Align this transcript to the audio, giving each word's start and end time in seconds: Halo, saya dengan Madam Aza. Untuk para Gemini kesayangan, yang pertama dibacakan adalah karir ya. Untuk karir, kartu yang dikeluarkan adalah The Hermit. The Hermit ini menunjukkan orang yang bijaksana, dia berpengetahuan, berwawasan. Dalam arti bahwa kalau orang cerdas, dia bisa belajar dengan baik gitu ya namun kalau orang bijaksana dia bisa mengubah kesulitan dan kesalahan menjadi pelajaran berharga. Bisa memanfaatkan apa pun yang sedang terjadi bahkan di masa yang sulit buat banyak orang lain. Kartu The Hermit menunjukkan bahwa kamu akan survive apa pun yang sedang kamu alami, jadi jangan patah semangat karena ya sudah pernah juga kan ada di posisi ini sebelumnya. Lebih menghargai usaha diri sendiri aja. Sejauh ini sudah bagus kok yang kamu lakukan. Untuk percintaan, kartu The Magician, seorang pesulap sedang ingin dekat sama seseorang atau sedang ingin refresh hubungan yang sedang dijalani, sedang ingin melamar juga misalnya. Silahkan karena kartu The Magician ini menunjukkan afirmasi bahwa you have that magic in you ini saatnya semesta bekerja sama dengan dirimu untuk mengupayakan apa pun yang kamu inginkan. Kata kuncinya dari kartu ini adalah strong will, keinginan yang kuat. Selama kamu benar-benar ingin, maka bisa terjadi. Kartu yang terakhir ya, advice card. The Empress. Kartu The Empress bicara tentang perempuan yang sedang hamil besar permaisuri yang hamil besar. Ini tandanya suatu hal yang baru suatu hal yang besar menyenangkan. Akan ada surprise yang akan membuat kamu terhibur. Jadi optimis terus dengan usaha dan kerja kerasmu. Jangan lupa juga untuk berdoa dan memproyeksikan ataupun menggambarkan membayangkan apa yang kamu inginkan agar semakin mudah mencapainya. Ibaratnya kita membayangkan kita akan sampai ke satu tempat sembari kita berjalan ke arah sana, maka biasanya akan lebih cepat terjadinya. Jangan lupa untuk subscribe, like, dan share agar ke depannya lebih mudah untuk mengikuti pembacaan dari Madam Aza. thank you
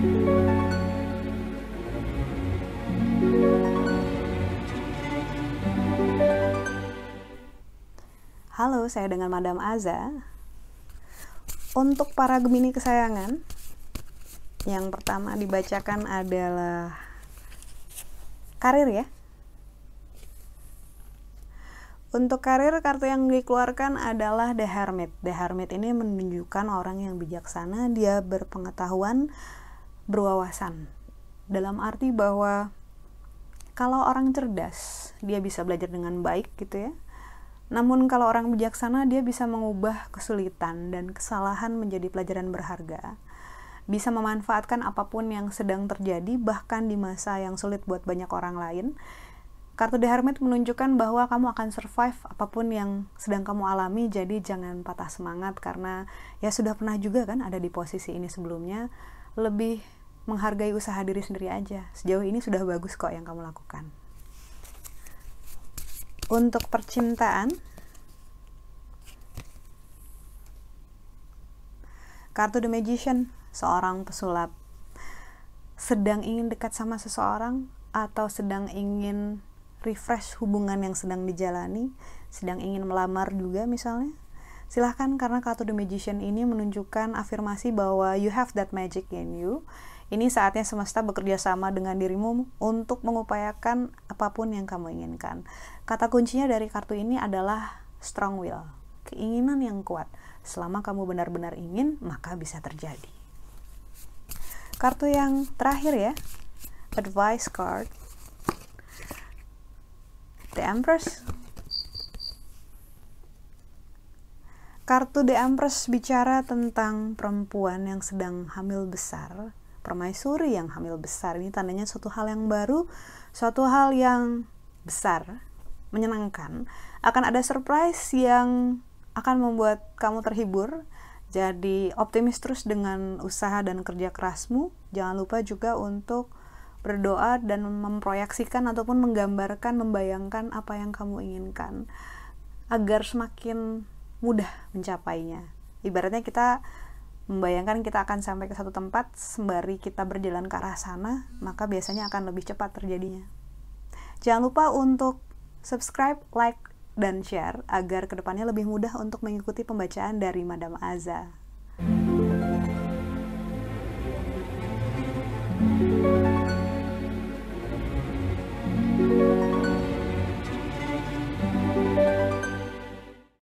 Halo, 0.00 0.08
saya 8.88 9.12
dengan 9.12 9.28
Madam 9.28 9.60
Aza. 9.60 10.24
Untuk 11.76 12.16
para 12.16 12.40
Gemini 12.40 12.72
kesayangan, 12.72 13.44
yang 14.64 14.88
pertama 14.88 15.36
dibacakan 15.36 16.08
adalah 16.08 16.96
karir 18.56 18.88
ya. 18.88 19.04
Untuk 22.16 22.40
karir, 22.40 22.72
kartu 22.80 23.04
yang 23.04 23.28
dikeluarkan 23.28 24.00
adalah 24.00 24.56
The 24.56 24.64
Hermit. 24.64 25.12
The 25.20 25.36
Hermit 25.36 25.76
ini 25.76 25.92
menunjukkan 25.92 26.72
orang 26.72 27.04
yang 27.04 27.20
bijaksana, 27.20 27.92
dia 27.92 28.24
berpengetahuan, 28.24 29.28
berwawasan. 30.10 30.90
Dalam 31.46 31.78
arti 31.78 32.10
bahwa 32.10 32.74
kalau 33.78 34.02
orang 34.02 34.34
cerdas, 34.34 35.10
dia 35.22 35.38
bisa 35.38 35.62
belajar 35.62 35.86
dengan 35.86 36.26
baik 36.26 36.50
gitu 36.58 36.90
ya 36.90 36.92
namun 37.70 38.10
kalau 38.10 38.26
orang 38.26 38.50
bijaksana 38.50 39.06
dia 39.06 39.22
bisa 39.22 39.46
mengubah 39.46 40.10
kesulitan 40.10 40.90
dan 40.90 41.14
kesalahan 41.14 41.78
menjadi 41.78 42.10
pelajaran 42.10 42.50
berharga. 42.50 43.14
Bisa 43.86 44.10
memanfaatkan 44.10 44.82
apa 44.82 45.06
pun 45.06 45.30
yang 45.30 45.54
sedang 45.54 45.86
terjadi 45.86 46.34
bahkan 46.34 46.90
di 46.90 46.98
masa 46.98 47.38
yang 47.38 47.54
sulit 47.54 47.86
buat 47.86 48.02
banyak 48.02 48.26
orang 48.26 48.58
lain. 48.58 48.86
Kartu 49.78 49.96
The 50.02 50.10
Hermit 50.10 50.42
menunjukkan 50.42 50.98
bahwa 50.98 51.30
kamu 51.30 51.56
akan 51.56 51.68
survive 51.72 52.18
apa 52.26 52.50
pun 52.50 52.68
yang 52.74 53.06
sedang 53.16 53.46
kamu 53.46 53.64
alami, 53.64 54.10
jadi 54.12 54.42
jangan 54.42 54.82
patah 54.84 55.08
semangat 55.08 55.56
karena 55.56 56.04
ya 56.44 56.52
sudah 56.52 56.76
pernah 56.76 57.00
juga 57.00 57.24
kan 57.24 57.40
ada 57.40 57.56
di 57.56 57.70
posisi 57.70 58.12
ini 58.12 58.26
sebelumnya. 58.26 58.90
Lebih 59.38 59.99
menghargai 60.28 60.74
usaha 60.76 60.98
diri 61.00 61.22
sendiri 61.24 61.48
aja. 61.48 61.88
Sejauh 61.96 62.24
ini 62.24 62.42
sudah 62.42 62.60
bagus 62.64 62.96
kok 62.96 63.12
yang 63.12 63.24
kamu 63.24 63.44
lakukan. 63.44 63.88
Untuk 66.30 66.66
percintaan, 66.70 67.50
kartu 72.30 72.62
The 72.62 72.70
Magician, 72.70 73.34
seorang 73.50 74.06
pesulap 74.06 74.54
sedang 75.80 76.22
ingin 76.22 76.52
dekat 76.52 76.76
sama 76.76 77.00
seseorang 77.00 77.66
atau 77.90 78.30
sedang 78.30 78.70
ingin 78.70 79.42
refresh 79.82 80.36
hubungan 80.38 80.84
yang 80.84 80.94
sedang 80.94 81.24
dijalani, 81.24 81.90
sedang 82.28 82.60
ingin 82.62 82.86
melamar 82.86 83.32
juga 83.34 83.64
misalnya. 83.66 84.14
Silahkan 84.70 85.18
karena 85.18 85.42
kartu 85.42 85.66
The 85.66 85.74
Magician 85.74 86.22
ini 86.22 86.46
menunjukkan 86.46 87.18
afirmasi 87.18 87.74
bahwa 87.74 88.14
you 88.14 88.30
have 88.30 88.54
that 88.54 88.70
magic 88.70 89.10
in 89.10 89.34
you 89.34 89.66
ini 90.10 90.26
saatnya 90.26 90.66
semesta 90.66 91.06
bekerja 91.06 91.38
sama 91.38 91.70
dengan 91.70 91.94
dirimu 91.94 92.50
untuk 92.58 93.06
mengupayakan 93.06 93.94
apa 94.10 94.34
pun 94.34 94.50
yang 94.50 94.66
kamu 94.66 94.90
inginkan. 94.98 95.46
Kata 95.86 96.10
kuncinya 96.10 96.50
dari 96.50 96.66
kartu 96.66 96.98
ini 96.98 97.14
adalah 97.14 97.86
strong 98.02 98.42
will, 98.42 98.66
keinginan 99.06 99.62
yang 99.62 99.86
kuat. 99.86 100.10
Selama 100.42 100.82
kamu 100.82 101.06
benar-benar 101.06 101.54
ingin, 101.54 101.94
maka 102.02 102.34
bisa 102.34 102.58
terjadi. 102.58 103.06
Kartu 104.82 105.06
yang 105.06 105.46
terakhir 105.54 105.94
ya, 105.94 106.12
advice 106.98 107.46
card. 107.46 107.86
The 110.58 110.66
Empress. 110.66 111.22
Kartu 114.82 115.22
The 115.22 115.38
Empress 115.38 115.86
bicara 115.86 116.42
tentang 116.42 117.14
perempuan 117.14 117.86
yang 117.86 118.02
sedang 118.02 118.50
hamil 118.50 118.90
besar 118.90 119.54
permaisuri 119.80 120.56
yang 120.56 120.72
hamil 120.72 121.00
besar. 121.00 121.36
Ini 121.36 121.52
tandanya 121.52 121.88
suatu 121.88 122.12
hal 122.12 122.28
yang 122.28 122.46
baru 122.46 122.88
suatu 123.30 123.66
hal 123.66 123.94
yang 123.94 124.48
besar 124.82 125.42
menyenangkan. 125.90 126.66
Akan 127.02 127.22
ada 127.26 127.42
surprise 127.42 128.14
yang 128.14 128.80
akan 129.14 129.36
membuat 129.42 129.94
kamu 129.98 130.22
terhibur. 130.22 130.86
Jadi 131.30 131.94
optimis 131.94 132.42
terus 132.42 132.66
dengan 132.66 133.22
usaha 133.22 133.62
dan 133.62 133.86
kerja 133.86 134.10
kerasmu. 134.10 134.74
Jangan 134.90 135.14
lupa 135.14 135.42
juga 135.46 135.78
untuk 135.78 136.34
berdoa 136.80 137.38
dan 137.38 137.62
memproyeksikan 137.62 138.66
ataupun 138.72 138.98
menggambarkan 139.04 139.78
membayangkan 139.78 140.50
apa 140.50 140.80
yang 140.80 140.96
kamu 140.96 141.20
inginkan 141.20 141.84
agar 142.72 143.04
semakin 143.04 143.84
mudah 144.24 144.48
mencapainya. 144.72 145.44
Ibaratnya 145.84 146.24
kita 146.24 146.64
membayangkan 147.30 147.86
kita 147.86 148.02
akan 148.02 148.26
sampai 148.26 148.50
ke 148.50 148.58
satu 148.58 148.74
tempat 148.74 149.14
sembari 149.14 149.78
kita 149.78 150.02
berjalan 150.02 150.50
ke 150.50 150.58
arah 150.58 150.74
sana, 150.74 151.30
maka 151.38 151.70
biasanya 151.70 152.10
akan 152.10 152.34
lebih 152.34 152.42
cepat 152.42 152.74
terjadinya. 152.74 153.22
Jangan 154.18 154.50
lupa 154.50 154.74
untuk 154.74 155.22
subscribe, 155.62 156.18
like, 156.34 156.58
dan 156.98 157.22
share 157.22 157.62
agar 157.70 158.10
ke 158.10 158.18
depannya 158.18 158.50
lebih 158.50 158.66
mudah 158.66 158.98
untuk 158.98 159.22
mengikuti 159.22 159.62
pembacaan 159.62 160.18
dari 160.18 160.42
Madam 160.42 160.74
Aza. 160.82 161.38
thank 165.60 166.04
you 166.04 166.09